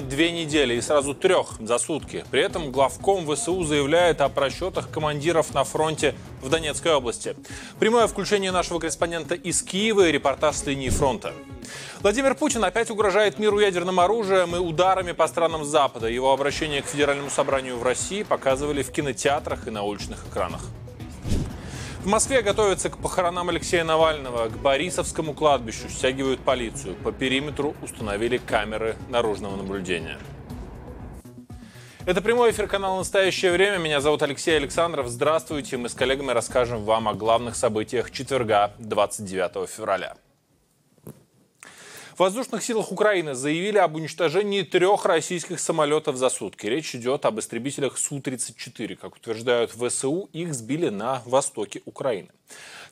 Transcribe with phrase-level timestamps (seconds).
[0.00, 2.24] две недели и сразу трех за сутки.
[2.30, 7.36] При этом главком ВСУ заявляет о просчетах командиров на фронте в Донецкой области.
[7.78, 11.32] Прямое включение нашего корреспондента из Киева и репортаж с линии фронта.
[12.00, 16.08] Владимир Путин опять угрожает миру ядерным оружием и ударами по странам Запада.
[16.08, 20.60] Его обращение к Федеральному собранию в России показывали в кинотеатрах и на уличных экранах.
[22.06, 24.48] В Москве готовятся к похоронам Алексея Навального.
[24.48, 26.94] К Борисовскому кладбищу стягивают полицию.
[26.94, 30.16] По периметру установили камеры наружного наблюдения.
[32.04, 33.78] Это прямой эфир канала «Настоящее время».
[33.78, 35.08] Меня зовут Алексей Александров.
[35.08, 35.78] Здравствуйте.
[35.78, 40.14] Мы с коллегами расскажем вам о главных событиях четверга, 29 февраля.
[42.16, 46.66] В воздушных силах Украины заявили об уничтожении трех российских самолетов за сутки.
[46.66, 48.96] Речь идет об истребителях Су-34.
[48.96, 52.30] Как утверждают ВСУ, их сбили на востоке Украины.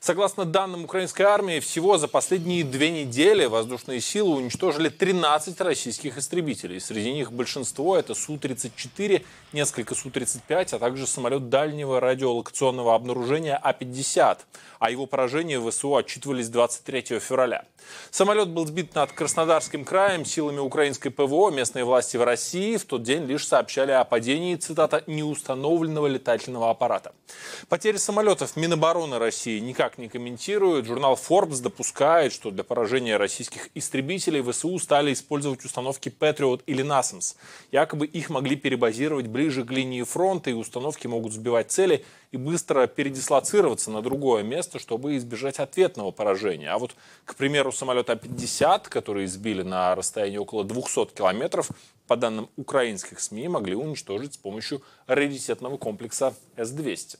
[0.05, 6.79] Согласно данным украинской армии, всего за последние две недели воздушные силы уничтожили 13 российских истребителей.
[6.79, 14.41] Среди них большинство это Су-34, несколько Су-35, а также самолет дальнего радиолокационного обнаружения А-50.
[14.77, 17.65] О его поражении в ВСУ отчитывались 23 февраля.
[18.11, 21.49] Самолет был сбит над Краснодарским краем силами украинской ПВО.
[21.49, 27.13] Местные власти в России в тот день лишь сообщали о падении, цитата, неустановленного летательного аппарата.
[27.69, 30.85] Потери самолетов Минобороны России никак не комментируют.
[30.85, 37.35] Журнал Forbes допускает, что для поражения российских истребителей ВСУ стали использовать установки Patriot или NASAMS.
[37.71, 42.87] Якобы их могли перебазировать ближе к линии фронта, и установки могут сбивать цели и быстро
[42.87, 46.69] передислоцироваться на другое место, чтобы избежать ответного поражения.
[46.71, 51.69] А вот, к примеру, самолет А-50, который сбили на расстоянии около 200 километров,
[52.07, 57.17] по данным украинских СМИ, могли уничтожить с помощью раритетного комплекса С-200.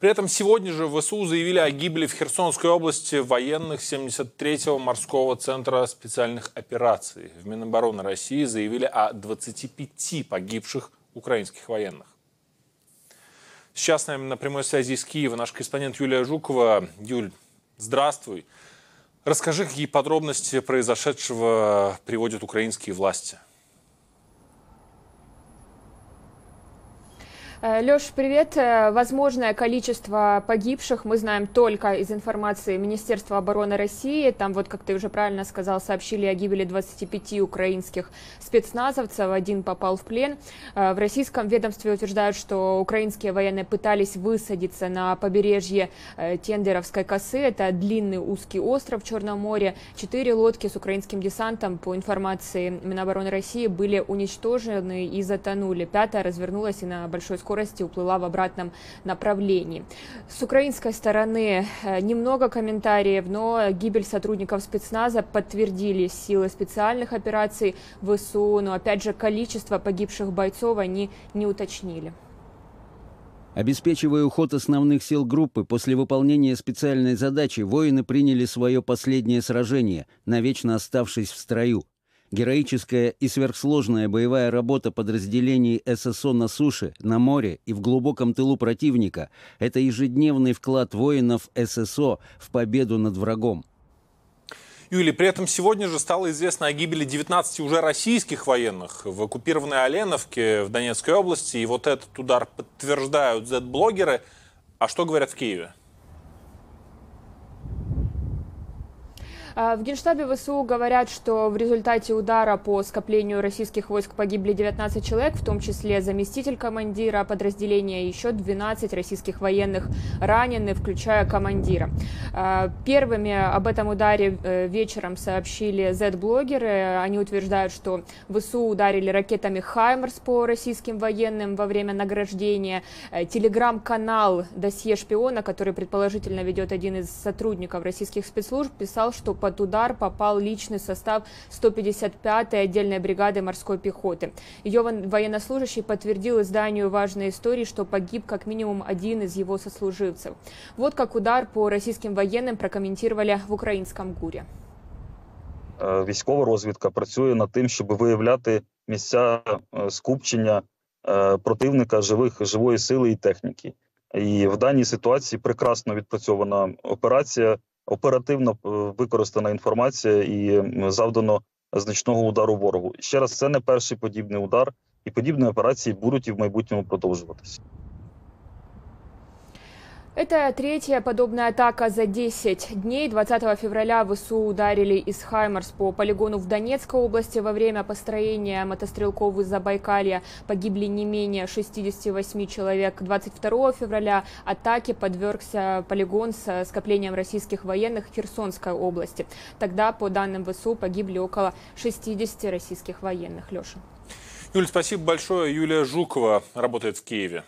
[0.00, 5.84] При этом сегодня же ВСУ заявили о гибели в Херсонской области военных 73-го морского центра
[5.84, 7.30] специальных операций.
[7.42, 12.06] В Минобороны России заявили о 25 погибших украинских военных.
[13.74, 16.88] Сейчас с на прямой связи из Киева наш корреспондент Юлия Жукова.
[16.98, 17.30] Юль,
[17.76, 18.46] здравствуй.
[19.26, 23.38] Расскажи, какие подробности произошедшего приводят украинские власти.
[27.62, 28.56] Леш, привет.
[28.56, 34.30] Э, возможное количество погибших мы знаем только из информации Министерства обороны России.
[34.30, 39.30] Там вот, как ты уже правильно сказал, сообщили о гибели 25 украинских спецназовцев.
[39.30, 40.38] Один попал в плен.
[40.74, 47.40] Э, в российском ведомстве утверждают, что украинские военные пытались высадиться на побережье Тендеровской косы.
[47.40, 49.74] Это длинный узкий остров в Черном море.
[49.96, 55.84] Четыре лодки с украинским десантом, по информации Минобороны России, были уничтожены и затонули.
[55.84, 58.70] Пятая развернулась и на большой скорости скорости уплыла в обратном
[59.02, 59.84] направлении.
[60.28, 68.60] С украинской стороны э, немного комментариев, но гибель сотрудников спецназа подтвердили силы специальных операций ВСУ,
[68.60, 72.12] но опять же количество погибших бойцов они не уточнили.
[73.54, 80.76] Обеспечивая уход основных сил группы, после выполнения специальной задачи воины приняли свое последнее сражение, навечно
[80.76, 81.82] оставшись в строю.
[82.32, 88.56] Героическая и сверхсложная боевая работа подразделений ССО на суше, на море и в глубоком тылу
[88.56, 93.64] противника– это ежедневный вклад воинов ССО в победу над врагом.
[94.90, 99.84] Юлий, при этом сегодня же стало известно о гибели 19 уже российских военных в оккупированной
[99.84, 101.56] Оленовке в Донецкой области.
[101.56, 104.22] И вот этот удар подтверждают Z-блогеры.
[104.78, 105.74] А что говорят в Киеве?
[109.54, 115.34] В Генштабе ВСУ говорят, что в результате удара по скоплению российских войск погибли 19 человек,
[115.34, 119.88] в том числе заместитель командира подразделения, еще 12 российских военных
[120.20, 121.90] ранены, включая командира.
[122.32, 126.98] А, первыми об этом ударе э, вечером сообщили Z-блогеры.
[126.98, 132.82] Они утверждают, что ВСУ ударили ракетами «Хаймерс» по российским военным во время награждения.
[133.10, 139.61] Э, телеграм-канал «Досье шпиона», который предположительно ведет один из сотрудников российских спецслужб, писал, что под
[139.61, 144.31] удар попал личный состав 155-й отдельной бригады морской пехоты.
[144.63, 150.33] Ее военнослужащий подтвердил изданию важной истории, что погиб как минимум один из его сослуживцев.
[150.77, 154.43] Вот как удар по российским военным прокомментировали в українському гурі.
[155.81, 159.41] Військова розвідка працює над тим, щоб виявляти місця
[159.89, 160.61] скупчення
[161.43, 163.73] противника живих живої сили і техніки.
[164.13, 168.56] І в даній ситуації прекрасно відпрацьована операція оперативно е,
[168.98, 171.42] використана інформація і завдано
[171.72, 172.92] значного удару ворогу.
[172.98, 174.72] Ще раз, це не перший подібний удар,
[175.04, 177.60] і подібні операції будуть і в майбутньому продовжуватися.
[180.16, 183.08] Это третья подобная атака за 10 дней.
[183.08, 187.38] 20 февраля ВСУ ударили из «Хаймарс» по полигону в Донецкой области.
[187.38, 193.00] Во время построения мотострелков из Забайкалья погибли не менее 68 человек.
[193.00, 199.26] 22 февраля атаке подвергся полигон с скоплением российских военных в Херсонской области.
[199.60, 203.52] Тогда, по данным ВСУ, погибли около 60 российских военных.
[203.52, 203.78] Леша.
[204.54, 205.54] Юль, спасибо большое.
[205.54, 207.44] Юлия Жукова работает в Киеве.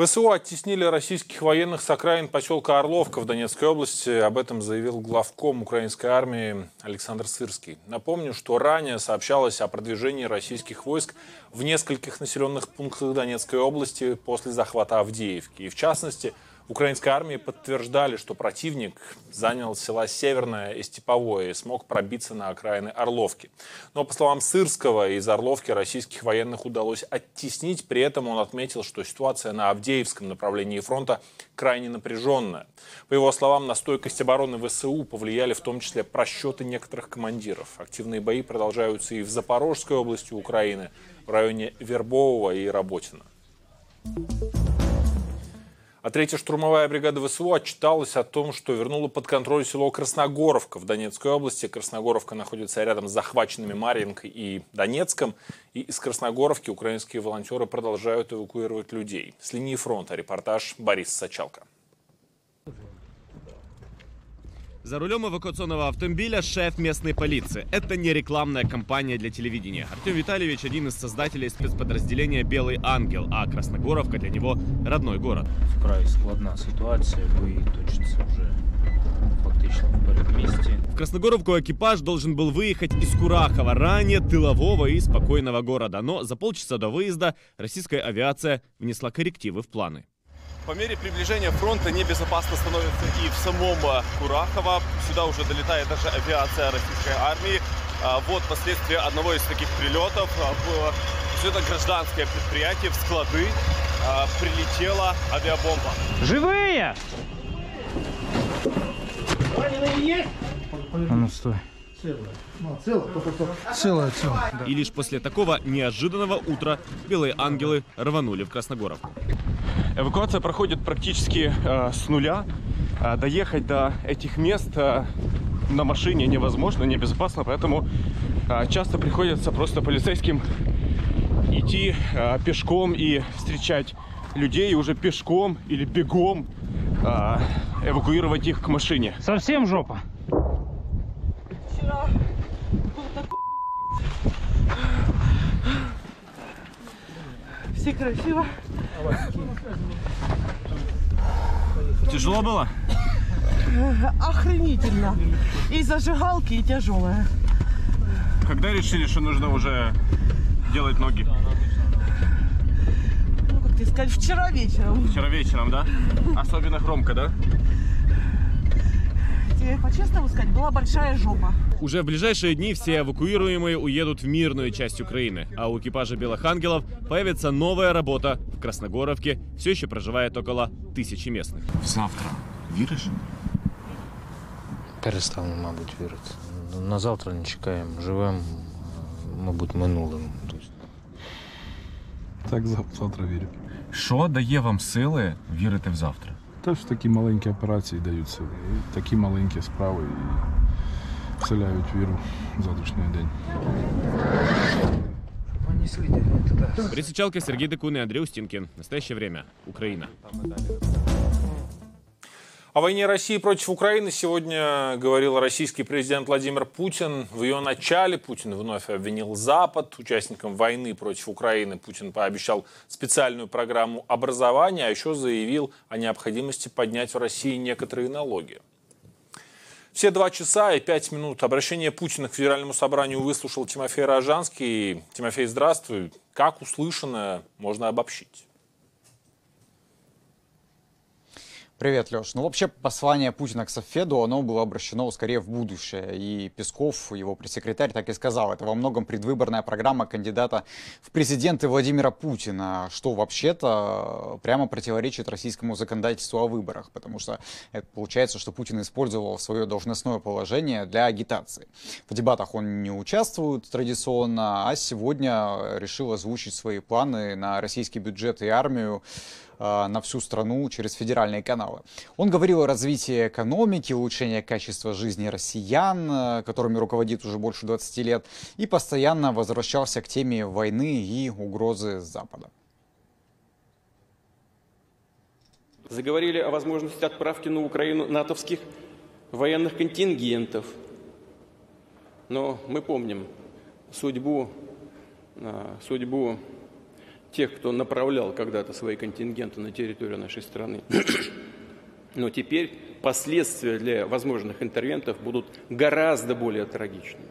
[0.00, 4.08] ВСУ оттеснили российских военных с окраин поселка Орловка в Донецкой области.
[4.08, 7.76] Об этом заявил главком украинской армии Александр Сырский.
[7.86, 11.14] Напомню, что ранее сообщалось о продвижении российских войск
[11.52, 15.64] в нескольких населенных пунктах Донецкой области после захвата Авдеевки.
[15.64, 16.32] И в частности,
[16.70, 18.94] Украинской армии подтверждали, что противник
[19.32, 23.50] занял села Северное и Степовое и смог пробиться на окраины Орловки.
[23.92, 27.88] Но, по словам Сырского, из Орловки российских военных удалось оттеснить.
[27.88, 31.20] При этом он отметил, что ситуация на Авдеевском направлении фронта
[31.56, 32.68] крайне напряженная.
[33.08, 37.66] По его словам, на стойкость обороны ВСУ повлияли в том числе просчеты некоторых командиров.
[37.78, 40.92] Активные бои продолжаются и в Запорожской области Украины,
[41.26, 43.24] в районе Вербового и Работина.
[46.02, 50.86] А третья штурмовая бригада ВСУ отчиталась о том, что вернула под контроль село Красногоровка в
[50.86, 51.68] Донецкой области.
[51.68, 55.34] Красногоровка находится рядом с захваченными Марьинкой и Донецком.
[55.74, 59.34] И из Красногоровки украинские волонтеры продолжают эвакуировать людей.
[59.40, 61.64] С линии фронта репортаж Борис Сачалка.
[64.85, 67.65] За рулем эвакуационного автомобиля шеф местной полиции.
[67.71, 69.87] Это не рекламная кампания для телевидения.
[69.91, 75.47] Артем Витальевич один из создателей спецподразделения «Белый ангел», а Красногоровка для него родной город.
[75.79, 78.49] Вкрай складна ситуація, бої точаться вже
[79.43, 80.69] фактично в передмісті.
[80.93, 86.01] В Красногоровку экипаж должен был выехать из Курахова, ранее тылового и спокойного города.
[86.01, 90.05] Но за полчаса до выезда российская авиация внесла коррективы в планы.
[90.66, 94.82] По мере приближения фронта небезопасно становится и в самом а, Курахово.
[95.08, 97.60] Сюда уже долетает даже авиация российской армии.
[98.04, 100.30] А, Вот последствия одного из таких прилетов.
[100.40, 100.94] А, в-
[101.38, 103.46] Все это гражданское предприятие, в склады
[104.06, 105.90] а, прилетела авиабомба.
[106.22, 106.94] Живые!
[110.92, 111.54] А ну стой.
[113.74, 114.52] Целая, целая.
[114.66, 119.10] И лишь после такого неожиданного утра белые ангелы рванули в Красногоровку.
[119.96, 122.44] Эвакуация проходит практически э, с нуля.
[123.00, 125.04] Э, доехать до этих мест э,
[125.70, 127.88] на машине невозможно, небезопасно, поэтому
[128.48, 130.40] э, часто приходится просто полицейским
[131.52, 133.94] идти э, пешком и встречать
[134.34, 136.46] людей уже пешком или бегом
[137.04, 137.36] э,
[137.84, 139.14] эвакуировать их к машине.
[139.20, 140.00] Совсем жопа?
[147.74, 148.44] Все красиво.
[152.10, 152.68] Тяжело было?
[154.20, 155.16] Охренительно.
[155.70, 157.26] И зажигалки, и тяжелая.
[158.46, 159.94] Когда решили, что нужно уже
[160.72, 161.26] делать ноги?
[163.50, 165.08] Ну, как тебе сказать, вчера вечером.
[165.08, 165.86] Вчера вечером, да?
[166.36, 167.32] Особенно громко, да?
[169.59, 171.53] Тебе по-честному сказать, была большая жопа.
[171.81, 176.45] Уже в ближайшие дни все эвакуируемые уедут в мирную часть Украины, а у экипажа «Белых
[176.45, 179.39] ангелов» появится новая работа в Красногоровке.
[179.57, 181.63] Все еще проживает около тысячи местных.
[181.83, 182.27] Завтра.
[182.77, 183.07] Віриш?
[185.03, 186.31] Перестану, мабуть, вірити.
[186.89, 188.01] На завтра не чекаємо.
[188.01, 188.39] Живемо,
[189.45, 190.21] мабуть, минулим.
[190.49, 190.65] Тобто
[192.49, 193.47] Так зав- завтра вірю.
[193.91, 196.31] Що дає вам сили вірити в завтра?
[196.60, 198.48] Теж такі маленькі операції дають сили.
[198.72, 202.18] І такі маленькі справи і вселяють віру
[202.58, 203.28] в завтрашній день.
[206.90, 208.68] Присичалка Сергій Декун и Андрей Устинкин.
[208.76, 209.44] Настоящее время.
[209.66, 210.08] Украина.
[212.72, 217.26] О войне России против Украины сегодня говорил российский президент Владимир Путин.
[217.32, 219.98] В ее начале Путин вновь обвинил Запад.
[219.98, 227.12] Участникам войны против Украины Путин пообещал специальную программу образования, а еще заявил о необходимости поднять
[227.12, 228.60] в России некоторые налоги.
[229.92, 235.02] Все два часа и пять минут обращение Путина к Федеральному собранию выслушал Тимофей Рожанский.
[235.12, 236.12] Тимофей, здравствуй.
[236.34, 238.46] Как услышанное можно обобщить?
[241.80, 242.34] Привет, Леш.
[242.34, 246.10] Ну, вообще, послание Путина к Софеду, оно было обращено скорее в будущее.
[246.14, 250.64] И Песков, его пресс-секретарь, так и сказал, это во многом предвыборная программа кандидата
[251.00, 257.40] в президенты Владимира Путина, что вообще-то прямо противоречит российскому законодательству о выборах, потому что
[257.72, 261.66] это получается, что Путин использовал свое должностное положение для агитации.
[262.10, 268.42] В дебатах он не участвует традиционно, а сегодня решил озвучить свои планы на российский бюджет
[268.42, 269.02] и армию
[269.49, 271.80] Э, на всю страну через федеральные каналы.
[272.16, 277.98] Он говорил о развитии экономики, улучшении качества жизни россиян, э, которыми руководит уже больше 20
[277.98, 278.26] лет,
[278.56, 282.48] и постоянно возвращался к теме войны и угрозы Запада.
[285.90, 288.60] Заговорили о возможности отправки на Украину натовских
[289.32, 290.64] военных контингентов.
[292.28, 293.26] Но мы помним
[293.92, 294.48] судьбу,
[295.36, 296.38] э, судьбу
[297.32, 300.82] тех, кто направлял когда-то свои контингенты на территорию нашей страны.
[302.14, 302.72] Но теперь
[303.02, 307.28] последствия для возможных интервентов будут гораздо более трагичными.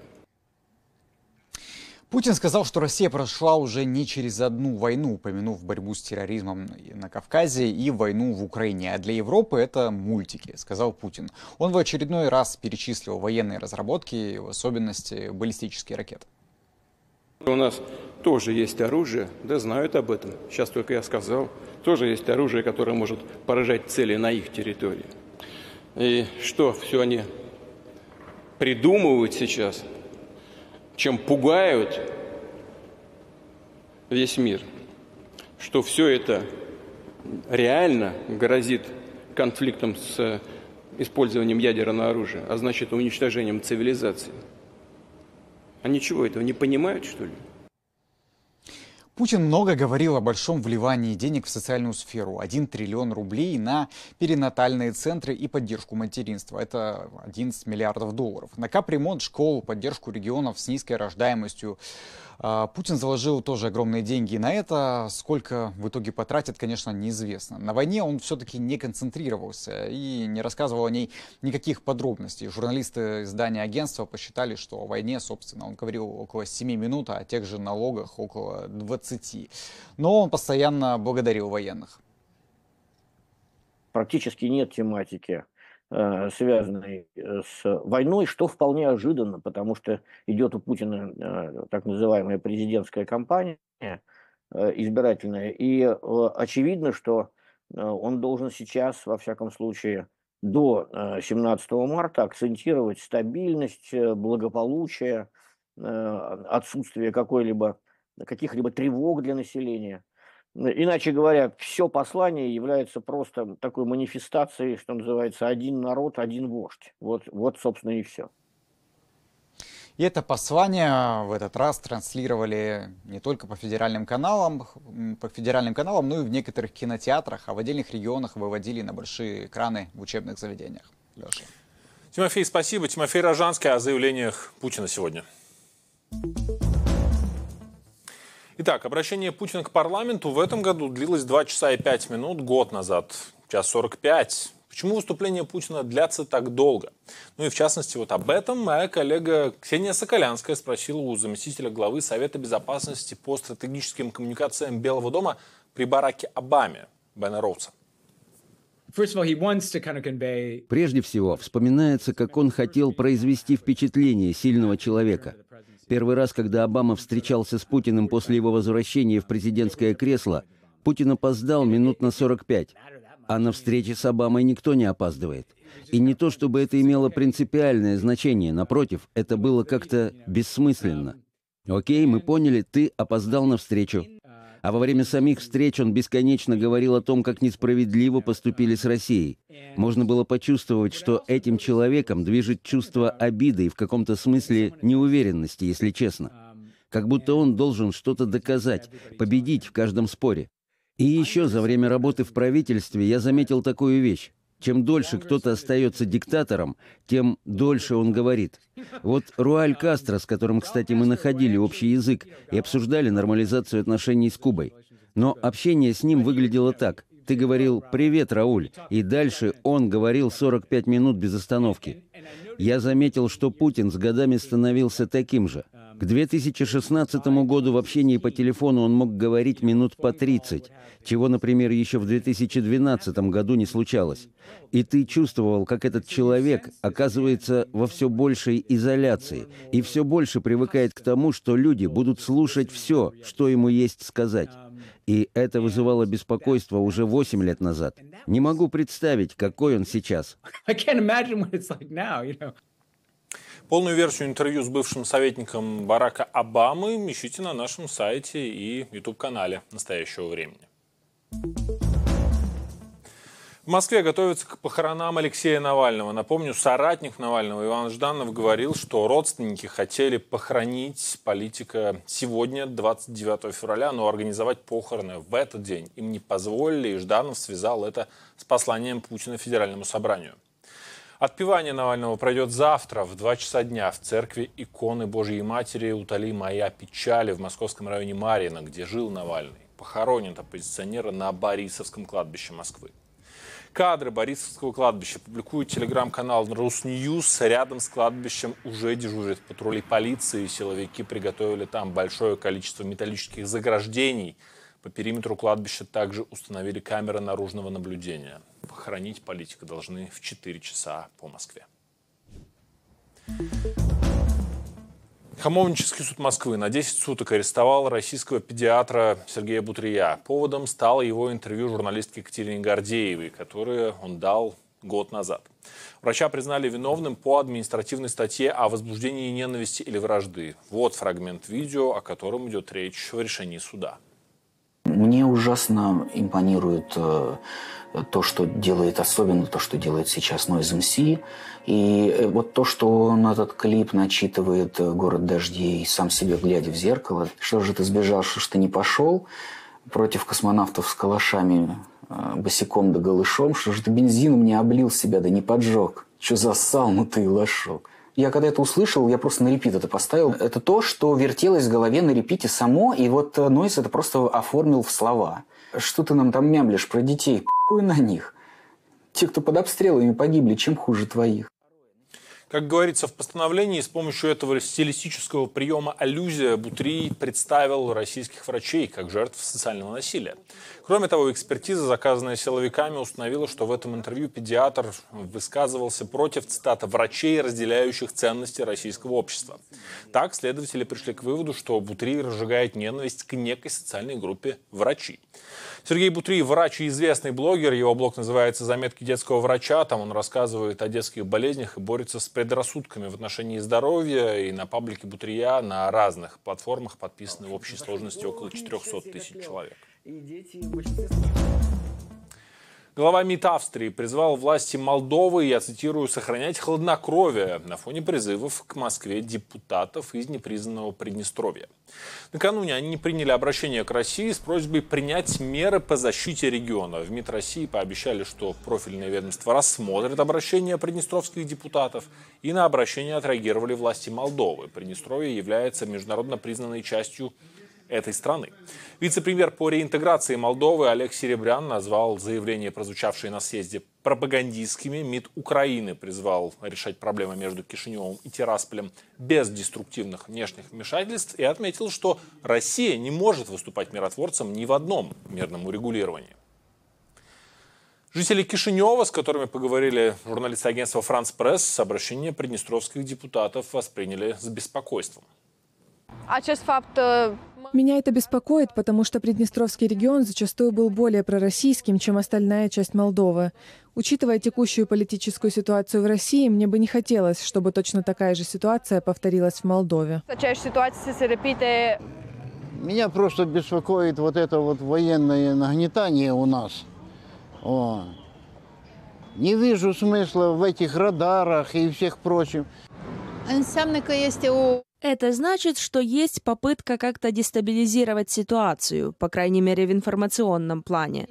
[2.10, 7.08] Путин сказал, что Россия прошла уже не через одну войну, упомянув борьбу с терроризмом на
[7.08, 8.96] Кавказе и войну в Украине.
[8.96, 11.29] А для Европы это мультики, сказал Путин.
[11.60, 16.25] Он в очередной раз перечислил военные разработки, в особенности баллистические ракеты.
[17.46, 17.81] У нас
[18.22, 21.50] тоже есть оружие, да знают об этом, сейчас только я сказал,
[21.84, 25.05] тоже есть оружие, которое может поражать цели на их территории.
[25.96, 27.22] И что все они
[28.60, 29.86] придумывают сейчас,
[30.98, 32.01] чем пугают
[34.10, 34.60] весь мир,
[35.58, 36.43] что все это
[37.50, 38.81] реально грозит
[39.34, 40.41] конфликтом с
[40.98, 44.34] использованием ядерного оружия, а значит уничтожением цивилизации.
[45.81, 47.31] Они чего, этого не понимают, что ли?
[49.19, 52.39] Путин много говорил о большом вливании денег в социальную сферу.
[52.39, 56.57] 1 триллион рублей на перинатальные центры и поддержку материнства.
[56.57, 58.49] Это 11 миллиардов долларов.
[58.55, 61.77] На капремонт школ, поддержку регионов с низкой рождаемостью.
[62.41, 65.07] А, Путин заложил тоже огромные деньги на это.
[65.11, 67.59] Сколько в итоге потратит, конечно, неизвестно.
[67.59, 71.11] На войне он все-таки не концентрировался и не рассказывал о ней
[71.41, 72.47] никаких подробностей.
[72.47, 77.25] Журналисты издания агентства посчитали, что о войне, собственно, он говорил около 7 минут, а о
[77.25, 79.08] тех же налогах около 20.
[79.97, 81.99] Но он постоянно благодарил военных.
[83.91, 85.45] Практически нет тематики
[85.91, 91.85] Э, связанный э, с войной, что вполне ожиданно, потому что идет у Путина э, так
[91.85, 93.57] называемая президентская кампания
[94.51, 97.29] избирательная, и очевидно, что
[97.71, 100.07] он должен сейчас, во всяком случае,
[100.41, 100.89] до
[101.21, 105.29] 17 марта акцентировать стабильность, благополучие,
[105.77, 107.77] отсутствие какой-либо
[108.25, 110.03] каких-либо тревог для населения.
[110.55, 116.93] Иначе говоря, все послание является просто такой манифестацией, что называется, один народ, один вождь.
[116.99, 118.29] Вот, вот собственно, и все.
[119.97, 124.65] И это послание в этот раз транслировали не только по федеральным каналам,
[125.19, 129.47] по федеральным каналам, но и в некоторых кинотеатрах, а в отдельных регионах выводили на большие
[129.47, 130.89] экраны в учебных заведениях.
[131.17, 131.43] Леша.
[132.11, 132.88] Тимофей, спасибо.
[132.88, 135.25] Тимофей Рожанский о заявлениях Путина сегодня.
[138.61, 142.73] Итак, обращение Путина к парламенту в этом году длилось 2 часа и 5 минут, год
[142.73, 143.15] назад
[143.47, 144.51] час 45.
[144.67, 146.91] Почему выступления Путина длятся так долго?
[147.37, 152.01] Ну и в частности, вот об этом моя коллега Ксения Соколянская спросила у заместителя главы
[152.01, 155.37] Совета безопасности по стратегическим коммуникациям Белого дома
[155.73, 157.71] при Бараке Обаме Бена Роуса.
[160.67, 165.37] Прежде всего, вспоминается, как он хотел произвести впечатление сильного человека.
[165.89, 170.43] Первый раз, когда Обама встречался с Путиным после его возвращения в президентское кресло,
[170.84, 172.75] Путин опоздал минут на 45.
[173.27, 175.48] А на встрече с Обамой никто не опаздывает.
[175.91, 181.15] И не то, чтобы это имело принципиальное значение, напротив, это было как-то бессмысленно.
[181.67, 184.05] Окей, мы поняли, ты опоздал на встречу.
[184.61, 189.37] А во время самих встреч он бесконечно говорил о том, как несправедливо поступили с Россией.
[189.75, 195.91] Можно было почувствовать, что этим человеком движет чувство обиды и в каком-то смысле неуверенности, если
[195.91, 196.31] честно.
[196.89, 200.49] Как будто он должен что-то доказать, победить в каждом споре.
[200.97, 204.31] И еще за время работы в правительстве я заметил такую вещь.
[204.59, 206.75] Чем дольше кто-то остается диктатором,
[207.07, 208.59] тем дольше он говорит.
[209.03, 214.37] Вот Руаль Кастро, с которым, кстати, мы находили общий язык и обсуждали нормализацию отношений с
[214.37, 214.73] Кубой.
[215.15, 217.05] Но общение с ним выглядело так.
[217.25, 222.03] Ты говорил «Привет, Рауль», и дальше он говорил 45 минут без остановки.
[222.57, 225.63] Я заметил, что Путин с годами становился таким же.
[226.00, 230.72] К 2016 году в общении по телефону он мог говорить минут по 30,
[231.03, 234.29] чего, например, еще в 2012 году не случалось.
[234.72, 240.94] И ты чувствовал, как этот человек оказывается во все большей изоляции и все больше привыкает
[240.94, 244.51] к тому, что люди будут слушать все, что ему есть сказать.
[245.06, 247.98] И это вызывало беспокойство уже 8 лет назад.
[248.25, 250.38] Не могу представить, какой он сейчас.
[253.69, 260.27] Полную версию интервью с бывшим советником Барака Обамы ищите на нашем сайте и YouTube-канале настоящего
[260.27, 260.67] времени.
[263.63, 266.11] В Москве готовятся к похоронам Алексея Навального.
[266.13, 274.07] Напомню, соратник Навального Иван Жданов говорил, что родственники хотели похоронить политика сегодня, 29 февраля, но
[274.07, 279.38] организовать похороны в этот день им не позволили, и Жданов связал это с посланием Путина
[279.38, 280.33] Федеральному собранию.
[281.19, 286.69] Отпевание Навального пройдет завтра в 2 часа дня в церкви иконы Божьей Матери «Утоли моя
[286.69, 289.59] печали» в московском районе Марина, где жил Навальный.
[289.75, 292.91] Похоронен оппозиционера на Борисовском кладбище Москвы.
[293.73, 297.41] Кадры Борисовского кладбища публикует телеграм-канал Русньюз.
[297.41, 300.47] Рядом с кладбищем уже дежурят патрули полиции.
[300.47, 304.38] Силовики приготовили там большое количество металлических заграждений.
[304.81, 308.41] По периметру кладбища также установили камеры наружного наблюдения.
[308.69, 311.65] Похоронить политика должны в 4 часа по Москве.
[315.39, 320.19] Хамовнический суд Москвы на 10 суток арестовал российского педиатра Сергея Бутрия.
[320.25, 325.41] Поводом стало его интервью журналистке Екатерине Гордеевой, которое он дал год назад.
[326.01, 330.55] Врача признали виновным по административной статье о возбуждении ненависти или вражды.
[330.69, 333.97] Вот фрагмент видео, о котором идет речь в решении суда.
[334.85, 337.38] Мне ужасно импонирует э,
[338.12, 341.19] то, что делает особенно, то, что делает сейчас Noise MC.
[341.65, 346.72] И э, вот то, что он этот клип начитывает э, «Город дождей», сам себе глядя
[346.72, 347.29] в зеркало.
[347.39, 349.25] Что же ты сбежал, что ж ты не пошел
[349.91, 351.77] против космонавтов с калашами
[352.36, 353.55] босиком да голышом?
[353.55, 356.05] Что же ты бензином не облил себя, да не поджег?
[356.19, 356.53] Что за
[357.05, 357.89] ты лошок?
[358.19, 360.31] Я когда это услышал, я просто на репит это поставил.
[360.31, 364.83] Это то, что вертелось в голове на репите само, и вот Нойс это просто оформил
[364.83, 365.43] в слова.
[365.77, 367.45] Что ты нам там мямлишь про детей?
[367.45, 368.35] Похуй на них.
[369.13, 371.49] Те, кто под обстрелами погибли, чем хуже твоих.
[372.50, 379.12] Как говорится в постановлении, с помощью этого стилистического приема аллюзия Бутри представил российских врачей как
[379.12, 380.36] жертв социального насилия.
[380.84, 387.39] Кроме того, экспертиза, заказанная силовиками, установила, что в этом интервью педиатр высказывался против, цитата, «врачей,
[387.41, 389.60] разделяющих ценности российского общества».
[390.12, 395.20] Так, следователи пришли к выводу, что Бутри разжигает ненависть к некой социальной группе врачей.
[395.83, 397.74] Сергей Бутри– врач и известный блогер.
[397.74, 399.85] Его блог называется «Заметки детского врача».
[399.85, 404.35] Там он рассказывает о детских болезнях и борется с предрассудками в отношении здоровья.
[404.35, 409.75] И на паблике Бутрия на разных платформах подписаны в общей сложности около 400 тысяч человек.
[413.00, 419.22] Глава МИД Австрии призвал власти Молдовы, я цитирую, сохранять хладнокровие на фоне призывов к Москве
[419.22, 421.70] депутатов из непризнанного Приднестровья.
[422.33, 427.00] Накануне они приняли обращение к России с просьбой принять меры по защите региона.
[427.00, 432.03] В МИД России пообещали, что профильное ведомство рассмотрит обращение приднестровских депутатов
[432.42, 434.68] и на обращение отреагировали власти Молдовы.
[434.68, 437.31] Приднестровье является международно признанной частью
[437.89, 438.53] этой страны.
[438.99, 445.01] Вице-премьер по реинтеграции Молдовы Олег Серебрян назвал заявление, прозвучавшее на съезде, пропагандистскими.
[445.01, 451.89] МИД Украины призвал решать проблемы между Кишиневым и Тирасполем без деструктивных внешних вмешательств и отметил,
[451.89, 456.35] что Россия не может выступать миротворцем ни в одном мирном урегулировании.
[458.11, 465.23] Жители Кишинева, с которыми поговорили журналисты агентства «Франц Пресс», обращение приднестровских депутатов восприняли с беспокойством.
[466.27, 467.37] Acest fapt
[467.74, 473.51] меня это беспокоит, потому что Приднестровский регион зачастую был более пророссийским, чем остальная часть Молдовы.
[473.95, 479.01] Учитывая текущую политическую ситуацию в России, мне бы не хотелось, чтобы точно такая же ситуация
[479.01, 480.24] повторилась в Молдове.
[482.81, 486.85] Меня просто беспокоит вот это вот военное нагнетание у нас.
[487.61, 488.03] О.
[489.35, 492.65] Не вижу смысла в этих радарах и всех прочим.
[493.55, 499.85] Înseamnă că este o это значит, что есть попытка как-то дестабилизировать ситуацию, по крайней мере
[499.85, 501.27] в информационном плане.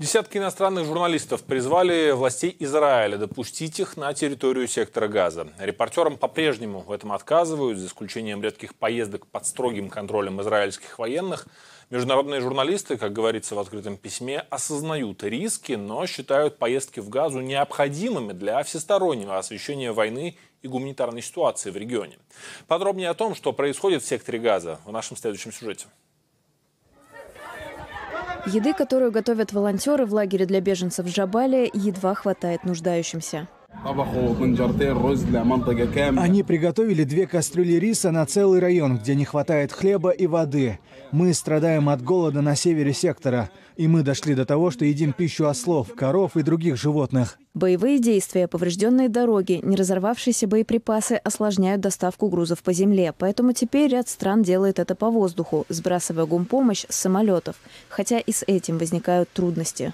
[0.00, 5.48] Десятки иностранных журналистов призвали властей Израиля допустить их на территорию сектора Газа.
[5.58, 11.46] Репортерам по-прежнему в этом отказывают, за исключением редких поездок под строгим контролем израильских военных.
[11.90, 18.32] Международные журналисты, как говорится в открытом письме, осознают риски, но считают поездки в Газу необходимыми
[18.32, 22.16] для всестороннего освещения войны и гуманитарной ситуации в регионе.
[22.68, 25.88] Подробнее о том, что происходит в секторе Газа, в нашем следующем сюжете.
[28.46, 33.48] Еды, которую готовят волонтеры в лагере для беженцев в Джабале, едва хватает нуждающимся.
[36.18, 40.78] Они приготовили две кастрюли риса на целый район, где не хватает хлеба и воды.
[41.12, 45.46] Мы страдаем от голода на севере сектора, и мы дошли до того, что едим пищу
[45.46, 47.38] ослов, коров и других животных.
[47.52, 54.08] Боевые действия, поврежденные дороги, не разорвавшиеся боеприпасы осложняют доставку грузов по земле, поэтому теперь ряд
[54.08, 57.56] стран делает это по воздуху, сбрасывая гумпомощь с самолетов,
[57.88, 59.92] хотя и с этим возникают трудности.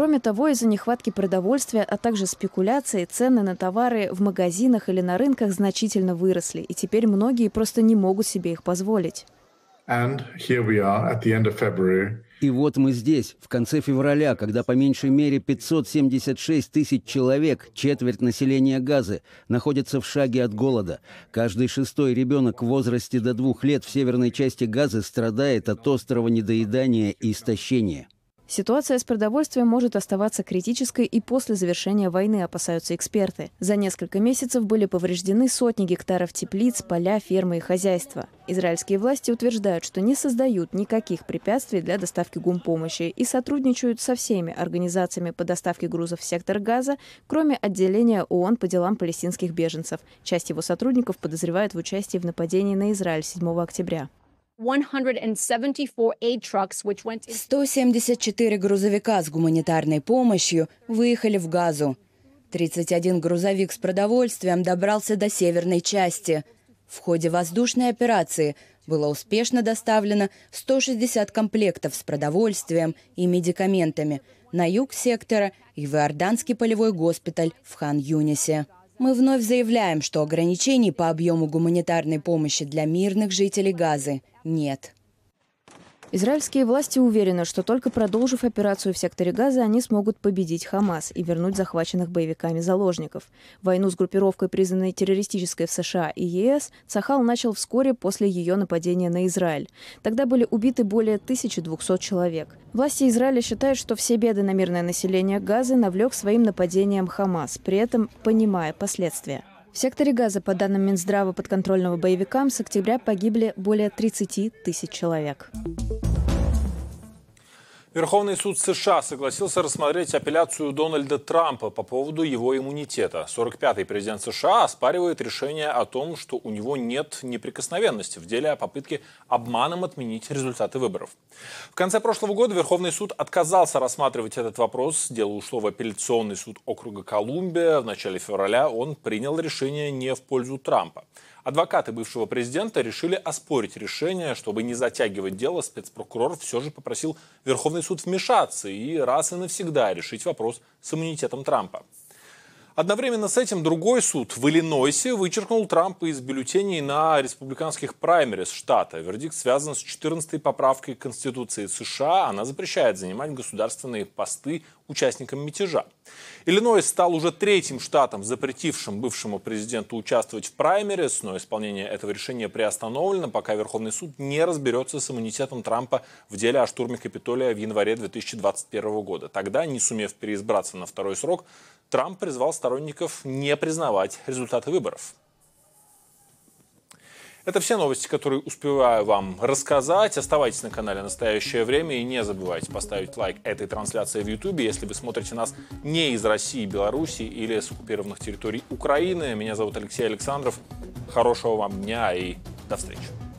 [0.00, 5.18] Кроме того, из-за нехватки продовольствия, а также спекуляции, цены на товары в магазинах или на
[5.18, 9.26] рынках значительно выросли, и теперь многие просто не могут себе их позволить.
[12.40, 18.22] И вот мы здесь, в конце февраля, когда по меньшей мере 576 тысяч человек, четверть
[18.22, 21.00] населения Газы, находятся в шаге от голода.
[21.30, 26.28] Каждый шестой ребенок в возрасте до двух лет в северной части Газы страдает от острого
[26.28, 28.08] недоедания и истощения.
[28.50, 33.52] Ситуация с продовольствием может оставаться критической и после завершения войны, опасаются эксперты.
[33.60, 38.26] За несколько месяцев были повреждены сотни гектаров теплиц, поля, фермы и хозяйства.
[38.48, 44.52] Израильские власти утверждают, что не создают никаких препятствий для доставки гумпомощи и сотрудничают со всеми
[44.52, 46.96] организациями по доставке грузов в сектор Газа,
[47.28, 50.00] кроме отделения ООН по делам палестинских беженцев.
[50.24, 54.08] Часть его сотрудников подозревают в участии в нападении на Израиль 7 октября.
[57.32, 61.96] 174 грузовика с гуманитарной помощью выехали в Газу.
[62.50, 66.44] 31 грузовик с продовольствием добрался до северной части.
[66.86, 68.54] В ходе воздушной операции
[68.86, 74.20] было успешно доставлено 160 комплектов с продовольствием и медикаментами
[74.52, 78.66] на юг сектора и в Иорданский полевой госпиталь в Хан-Юнисе.
[79.00, 84.92] Мы вновь заявляем, что ограничений по объему гуманитарной помощи для мирных жителей Газы нет.
[86.12, 91.22] Израильские власти уверены, что только продолжив операцию в секторе Газа, они смогут победить Хамас и
[91.22, 93.28] вернуть захваченных боевиками заложников.
[93.62, 99.08] Войну с группировкой, признанной террористической в США и ЕС, Цахал начал вскоре после ее нападения
[99.08, 99.68] на Израиль.
[100.02, 102.58] Тогда были убиты более 1200 человек.
[102.72, 107.78] Власти Израиля считают, что все беды на мирное население Газы навлек своим нападением Хамас, при
[107.78, 109.44] этом понимая последствия.
[109.72, 115.50] В секторе Газа, по данным Минздрава подконтрольного боевикам, с октября погибли более 30 тысяч человек.
[117.92, 123.26] Верховный суд США согласился рассмотреть апелляцию Дональда Трампа по поводу его иммунитета.
[123.28, 128.56] 45-й президент США оспаривает решение о том, что у него нет неприкосновенности в деле о
[128.56, 131.10] попытке обманом отменить результаты выборов.
[131.72, 135.08] В конце прошлого года Верховный суд отказался рассматривать этот вопрос.
[135.10, 137.80] Дело ушло в апелляционный суд округа Колумбия.
[137.80, 141.06] В начале февраля он принял решение не в пользу Трампа.
[141.44, 145.62] Адвокаты бывшего президента решили оспорить решение, чтобы не затягивать дело.
[145.62, 151.44] Спецпрокурор все же попросил Верховный суд вмешаться и раз и навсегда решить вопрос с иммунитетом
[151.44, 151.84] Трампа.
[152.76, 159.00] Одновременно с этим другой суд в Иллинойсе вычеркнул Трампа из бюллетеней на республиканских праймерис штата.
[159.00, 162.28] Вердикт связан с 14-й поправкой Конституции США.
[162.28, 165.86] Она запрещает занимать государственные посты участникам мятежа.
[166.46, 172.48] Иллинойс стал уже третьим штатом, запретившим бывшему президенту участвовать в праймерис, но исполнение этого решения
[172.48, 177.58] приостановлено, пока Верховный суд не разберется с иммунитетом Трампа в деле о штурме Капитолия в
[177.58, 179.28] январе 2021 года.
[179.28, 181.44] Тогда, не сумев переизбраться на второй срок,
[181.88, 185.14] Трамп призвал сторонников не признавать результаты выборов.
[187.50, 190.16] Это все новости, которые успеваю вам рассказать.
[190.16, 194.86] Оставайтесь на канале «Настоящее время» и не забывайте поставить лайк этой трансляции в YouTube, если
[194.86, 199.34] вы смотрите нас не из России, Беларуси или с оккупированных территорий Украины.
[199.34, 200.60] Меня зовут Алексей Александров.
[201.12, 202.36] Хорошего вам дня и
[202.68, 203.29] до встречи.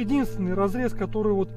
[0.00, 1.48] Единственный разрез, который вот